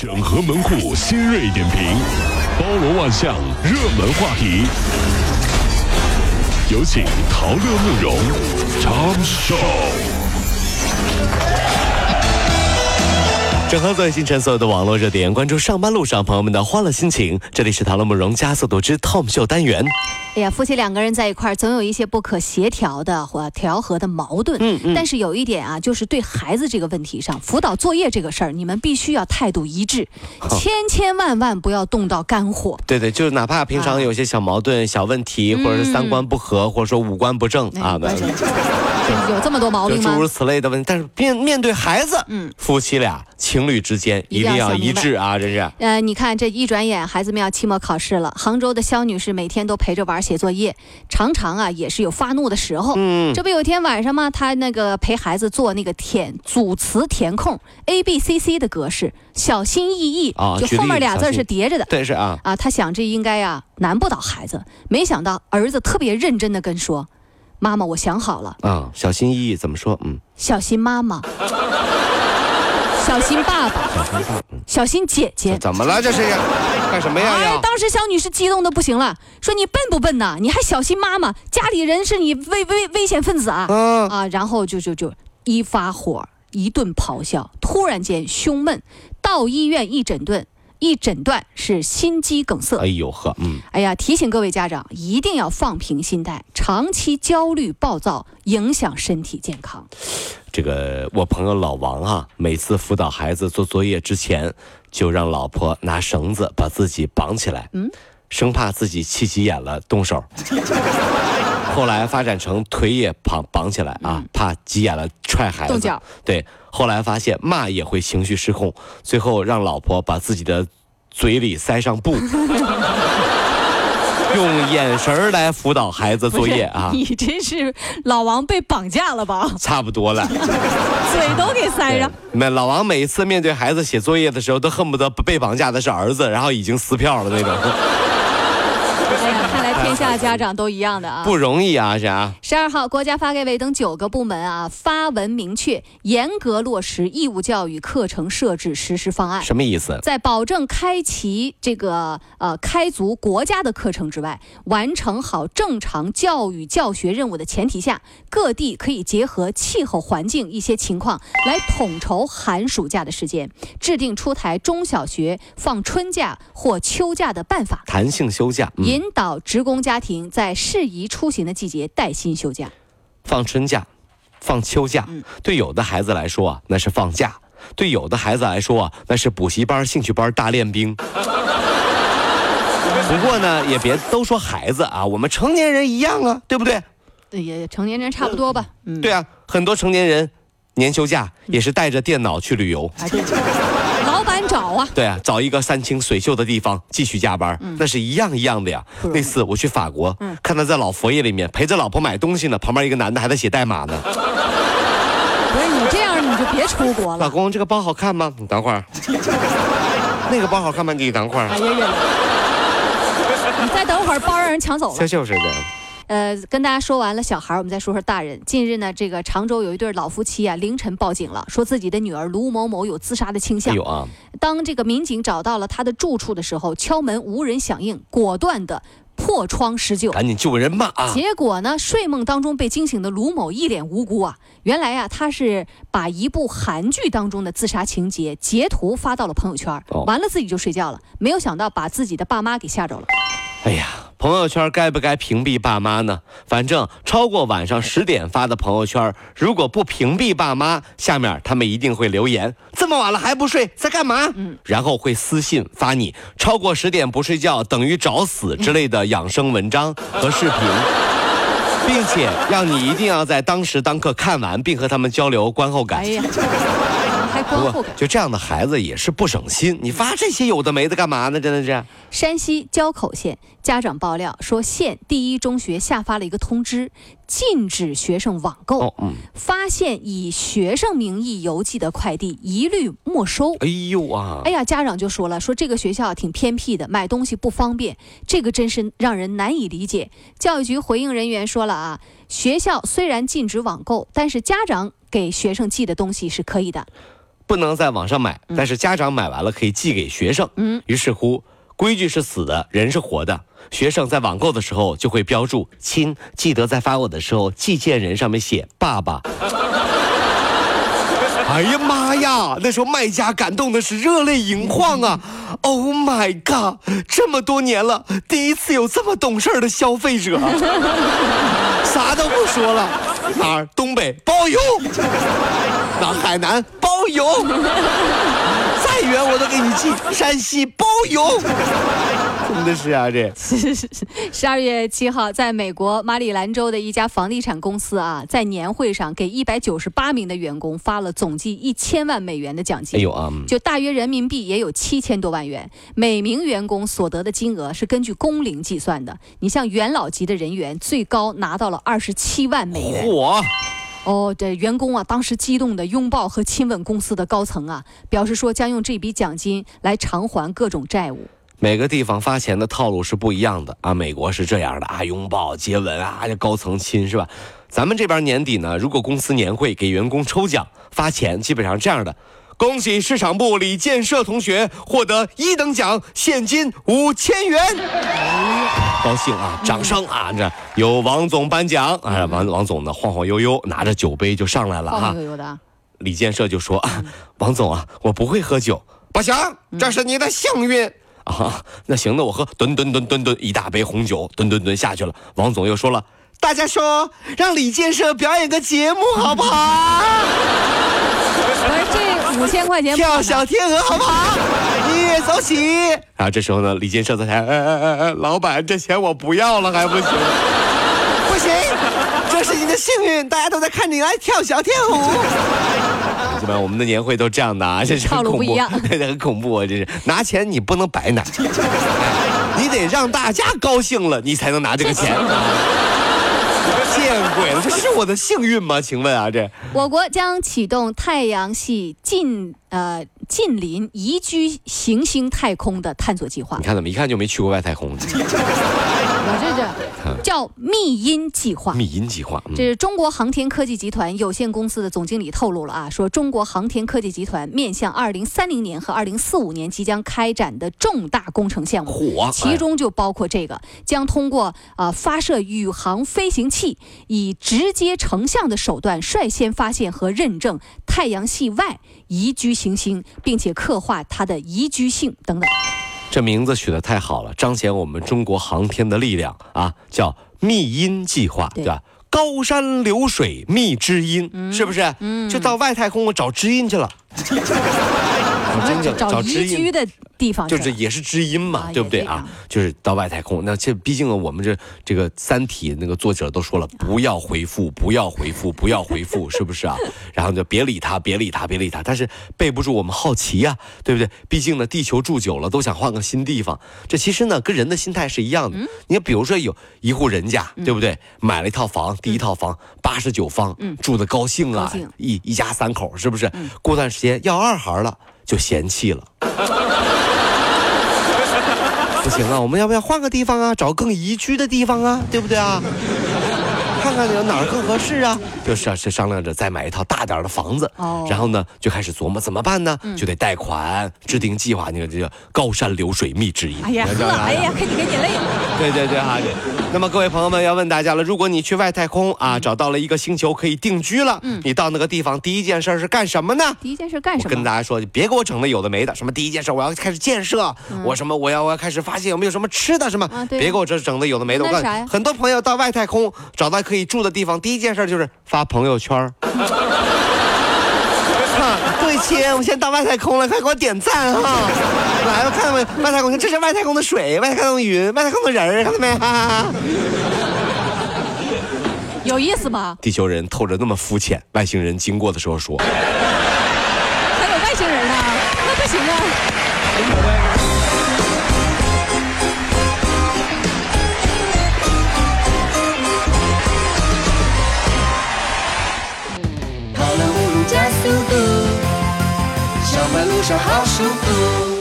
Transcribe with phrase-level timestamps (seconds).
[0.00, 1.82] 整合门户新锐点评，
[2.56, 4.64] 包罗万象，热门话题。
[6.70, 8.16] 有请陶乐慕容
[8.80, 9.56] 长寿。
[13.70, 17.38] 整合最新城所有的网络热点，关注上班路上朋友们的欢乐心情。
[17.52, 19.84] 这里是唐乐慕容加速度之 Tom 秀单元。
[20.36, 24.56] 哎呀，夫妻两个人在一块儿，总有一些不可协调的或调和的矛盾。
[24.58, 24.94] 嗯嗯。
[24.94, 30.08] 但是有一点啊，就是对孩子这个问题上，辅导作业这个事儿，你们必须要态度一致，
[30.48, 32.78] 千千万万不要动到肝火。
[32.86, 37.98] 对对，就是哪怕平常有些小矛盾、小问题，或者是三观不合，或者说五官不正啊，
[39.30, 40.14] 有这么多毛病吗？
[40.14, 43.24] 诸如此类的问题，但是面面对孩子，嗯，夫妻俩。
[43.38, 45.38] 情侣之间一定要一致啊！
[45.38, 45.70] 真是。
[45.78, 48.34] 呃，你看这一转眼，孩子们要期末考试了。
[48.36, 50.76] 杭州的肖女士每天都陪着玩写作业，
[51.08, 52.94] 常常啊也是有发怒的时候。
[52.96, 53.32] 嗯。
[53.34, 54.28] 这不有天晚上吗？
[54.28, 61.84] 她那个陪孩子做那个填组词填空，A B C C 的格式，小心翼翼啊，就后面俩字是叠着的。
[61.84, 62.40] 对，是啊。
[62.42, 67.08] 啊，她想这应该呀难不倒孩子，没想到儿子特别认真的跟说
[67.58, 69.98] ：“妈妈，我想好了。”啊，小心翼翼怎么说？
[70.04, 71.22] 嗯，小心妈妈。
[73.06, 75.56] 小心爸爸，小心爸，小心姐姐。
[75.58, 76.02] 怎么了？
[76.02, 76.20] 这是
[76.92, 77.32] 干什么呀？
[77.32, 80.36] 哎，当时小女士激动的不行了，说：“你笨不笨呐？
[80.38, 81.32] 你还小心妈妈？
[81.50, 83.66] 家里人是你危危危险分子啊！”
[84.10, 85.10] 啊，然后就就就
[85.44, 88.82] 一发火，一顿咆哮，突然间胸闷，
[89.22, 90.44] 到医院一诊断。
[90.78, 92.78] 一诊断是心肌梗塞。
[92.78, 99.86] 哎呦呵，嗯，哎呀，提醒各位家长一定要放平心态，长期焦虑暴躁影响身体健康。
[100.50, 104.52] 这个我朋友老王啊，每次辅导孩子做作业之前，
[104.90, 107.90] 就让老婆拿绳子把自己绑起来，嗯，
[108.30, 110.24] 生怕自己气急眼了动手。
[111.78, 115.74] 后来发展成腿也绑绑起来啊，怕急眼了踹孩子。
[115.74, 116.02] 动脚。
[116.24, 120.66] 对，后来发现骂也会情绪失控，最后让老婆把自己的
[121.08, 122.16] 嘴里塞上布，
[124.34, 126.90] 用眼神来辅导孩子作业啊。
[126.92, 127.72] 你真是
[128.04, 129.48] 老王被绑架了吧？
[129.60, 130.26] 差不多了，
[131.12, 132.10] 嘴都给塞上。
[132.32, 137.56] 那老王每一次面对孩子写作业的时候，都恨不得被绑架的是儿子，然后已经撕票了那种。
[139.88, 142.34] 天下 家长都一样的啊，不容易啊，是啊。
[142.42, 149.42] 十二号，国家发改委等九个部门啊发文明确，严格落实义务教育课程设置实施方案。
[149.42, 149.98] 什么意思？
[150.02, 163.50] 在保证开齐这个呃开足国家的课程之外，完成好正常教育教学任务的前提下，各地可以结合气候环境一些情况来统筹寒暑假的时间，
[163.80, 169.77] 制定出台中小学放春假或秋假的办法，弹性休假，引导职工。
[169.80, 172.70] 家庭在适宜出行的季节带薪休假，
[173.24, 173.86] 放春假，
[174.40, 175.08] 放秋假，
[175.42, 177.28] 对有的孩子来说啊，那是放假；
[177.76, 180.96] 对有的孩子来说啊，那是补习班、兴趣班大练兵。
[183.08, 186.82] 不过呢，也别都说孩子啊，我们成年人一样啊，对不对？
[187.30, 188.66] 也成年人差不多吧。
[188.84, 190.30] 嗯，对啊，很多成年人
[190.74, 192.90] 年休假也是带着电脑去旅游。
[194.48, 198.82] 找啊，对啊，找一个山清水秀的地方继续加班，那是一样一样的呀。
[199.12, 203.94] 那次我去法国，看他在老佛爷里面陪着老婆买东西呢，旁边一个男的还在写代码呢。
[204.04, 207.24] 不是你这样你就别出国了。
[207.24, 208.32] 老公，这个包好看吗？
[208.38, 208.84] 你等会儿。
[210.30, 210.92] 那个包好看吗？
[210.92, 211.48] 你等会儿。
[211.48, 211.88] 哎呀，
[213.62, 215.08] 你再等会儿，包让人抢走了。
[215.08, 215.40] 就是的。
[216.08, 218.40] 呃，跟大家说完了小孩，我们再说说大人。
[218.46, 223.74] 近日呢，这个常州有一对老夫妻啊，凌晨报警了，说自己的女儿卢某某有自杀的倾向。
[223.74, 224.08] 有啊。
[224.40, 228.82] 当这个民警找到了他的住处的时候，敲门无人响应，果断的
[229.16, 231.12] 破窗施救，赶紧救人吧啊！
[231.12, 243.04] 结果呢，睡梦当中被惊醒的卢某一脸无辜啊，原来啊，他是把一部韩剧当中的自杀情节截图发到了朋友圈，完了自己就睡觉了，没有想到把自己的爸妈给吓着了。
[243.64, 244.07] 哎呀。
[244.18, 246.20] 朋友圈该不该屏蔽爸妈呢？
[246.46, 254.28] 反正超过晚上十点发的朋友圈，如果不屏蔽爸妈，下面他们一定会留言：这么晚了还不睡，在干嘛？
[254.34, 260.58] 嗯，然后会私信发你超过十点不睡觉等于找死之类的养生文章和视频，
[261.86, 266.04] 并且让你一定要在当时当刻看完，并和他们交流观后感。
[267.96, 269.78] 就这样的孩子也是不省心。
[269.82, 271.40] 你发这些有的没的干嘛呢？
[271.40, 271.84] 真的是。
[272.10, 276.90] 山西交口县家长爆料说，县第一中学下发了一个通知，
[277.26, 278.94] 禁止学生网购。
[278.98, 279.14] 嗯。
[279.34, 283.54] 发现以学生名义邮寄的快递，一律没收。
[283.56, 284.42] 哎呦啊！
[284.44, 287.96] 哎呀，家长就说了，说这个学校挺偏僻的，买东西不方便，
[288.26, 290.10] 这个真是让人难以理解。
[290.38, 296.86] 教育局回应人员说了啊，学校虽然禁止网购，但是家长给学生寄的东西是可以的。
[297.48, 300.48] 不能在网上买，但是家长买完了可以寄给学生。
[300.56, 301.42] 嗯，于是乎，
[301.76, 303.40] 规矩是死的，人是活的。
[303.70, 309.22] 学生在网购的时候就会标注“亲”，记得在发我的时候，寄件人上面写“爸爸”。
[311.48, 312.58] 哎呀妈呀！
[312.60, 315.18] 那时候卖家感动的是热泪盈眶啊
[315.62, 316.76] ！Oh my god！
[317.08, 320.38] 这么多年了，第一次有这么懂事的消费者。
[321.82, 322.86] 啥都不说了，
[323.36, 323.68] 哪儿？
[323.76, 324.58] 东北包邮，
[326.00, 327.24] 哪海南包邮，
[328.84, 331.40] 再远我都给你寄，山西包邮。
[332.48, 333.32] 真的是啊，这
[334.32, 342.98] 十二月七号，在美国马里兰州的一家房地产公司啊，在年会上给一百九十八名的员工发了总计一千万美元的奖金。
[342.98, 345.70] 哎呦啊，就大约人民币也有七千多万元。
[345.94, 349.18] 每名员工所得的金额是根据工龄计算的。
[349.40, 353.06] 你像元老级的人员，最高拿到了二十七万美元。
[353.06, 353.42] 嚯！
[354.04, 361.26] 哦，这员工啊，当时激动的拥抱和亲吻公司的高层啊，表示说将用这笔奖金来偿还各种债务。
[361.60, 363.92] 每个地方发钱的套路是不一样的啊！
[363.92, 367.28] 美国是这样的啊，拥抱、接吻啊，这高层亲是吧？
[367.68, 372.14] 咱们这边年底呢，如果公司年会给员工抽奖发钱，基本上这样的：
[372.56, 377.60] 恭喜市场部李建设同学获得一等奖，现金五千元，
[379.02, 379.60] 高兴啊！
[379.64, 380.32] 掌声啊！
[380.32, 382.24] 这有王总颁奖啊！
[382.26, 385.00] 王王总呢，晃晃悠悠拿着酒杯就上来了啊。
[385.00, 385.58] 晃晃悠悠的，
[385.98, 386.80] 李建设就说
[387.38, 388.80] ：“王总啊，我不会喝酒，
[389.12, 389.34] 不行，
[389.76, 390.88] 这是你的幸运。”
[391.28, 395.12] 啊，那行，那我喝，吨吨吨吨吨一大杯红酒，吨吨吨下去了。
[395.34, 396.02] 王总又说了，
[396.40, 400.02] 大家说让李建设表演个节目好不好？
[401.92, 404.36] 这五千块钱跳小天鹅好不好？
[404.90, 405.92] 音乐走起。
[406.16, 410.04] 啊，这时候呢，李建设在台，哎哎哎，老板，这钱我不要了，还不行？
[411.28, 411.50] 不行，
[412.30, 414.94] 这是你的幸运，大家都在看你来跳小天舞。
[416.60, 418.56] 我们的年会都这样的啊，这是很恐怖，
[418.98, 419.66] 很恐怖啊！
[419.66, 421.22] 这是拿钱你不能白拿，
[422.58, 425.16] 你得让大家高兴了，你才能拿这个钱。
[426.96, 428.80] 见鬼了，这是我的幸运吗？
[428.80, 436.56] 请问啊，这我国将启动太阳系近呃近邻宜居行星太空的探索计划。
[436.58, 437.96] 你看怎么一看就没去过外太空？
[440.28, 456.76] 叫密音计划，密音计划，这是中国航天科技集团有限公司的总经理透露了啊，说中国航天科技集团面向二零三零年和二零四五年即将开展的重大工程项目，火，其中就包括这个，将通过啊发射宇航飞行器，
[457.06, 465.48] 以直接成像的手段，率先发现和认证太阳系外宜居行星，并且刻画它的宜居性等等。
[466.10, 469.74] 这名字取得太好了，彰显我们中国航天的力量啊！
[469.90, 471.82] 叫密音计划，对吧？
[472.10, 474.94] 高山流水觅知音，是不是？
[475.00, 476.88] 嗯，就到外太空我找知音去了。
[478.96, 482.26] 找知音的地方，就是也是知音嘛，对不对啊？
[482.48, 489.76] 就是到外太空，那这毕竟我们这这个《三体》那个作者都说了，不要回复，不要回复，不要回复，是不是啊？
[490.12, 491.82] 然后就别理他，别理他，别理他。
[491.82, 494.10] 但是备不住我们好奇呀，对不对？
[494.28, 496.58] 毕竟呢，地球住久了都想换个新地方。
[496.88, 498.58] 这其实呢，跟人的心态是一样的。
[498.86, 500.98] 你看，比如说有一户人家，对不对？
[501.20, 506.30] 买了一套房，第一套房八十九方，住的高兴啊，一一家三口，是不是？
[506.62, 507.96] 过段时间要二孩了。
[508.28, 509.02] 就嫌弃了，
[512.04, 512.38] 不行啊！
[512.38, 513.54] 我们要不要换个地方啊？
[513.54, 515.62] 找更宜居的地方啊，对不对啊？
[516.98, 518.18] 看看有哪儿更合适啊？
[518.44, 520.68] 就是是商量着再买一套大点的房子，
[521.08, 522.76] 然后呢就开始琢磨怎么办呢？
[522.96, 524.68] 就得贷款，制定计划。
[524.72, 526.56] 那个这叫高山流水觅知音。
[526.64, 526.88] 哎呀，
[527.24, 528.58] 哎呀，给你给你累了。
[528.58, 529.18] 对对对哈。
[529.72, 536.44] 那么各位朋友们要问大家了，如果你去外太空啊，找到了一个星球可以定居了，嗯，你到那个地方第一件事是干什么呢？
[536.60, 537.30] 第一件事干什么？
[537.30, 540.52] 跟大家说，别给我整那有的没的，什么第一件事我要开始建设，
[540.82, 544.44] 我什么我要我要开始发现有没有什么吃的，什么，别给我这整的有的没的。
[544.44, 549.12] 我告诉你，很多朋友到外太空找到可以住的地方，第一件事就是发朋友圈。
[551.80, 554.20] 对亲，我现在到外太空了，快给我点赞哈！
[555.06, 555.64] 来，我看到没？
[555.82, 558.94] 外太空，这是外太空的水，外太空的云，外太空的人，看到没？
[562.04, 562.76] 有意思吗？
[562.82, 565.64] 地球人透着那么肤浅，外星人经过的时候说，还
[567.26, 567.94] 有外星人呢，
[568.46, 568.92] 那不行啊！
[582.98, 584.57] 在路上，好舒服。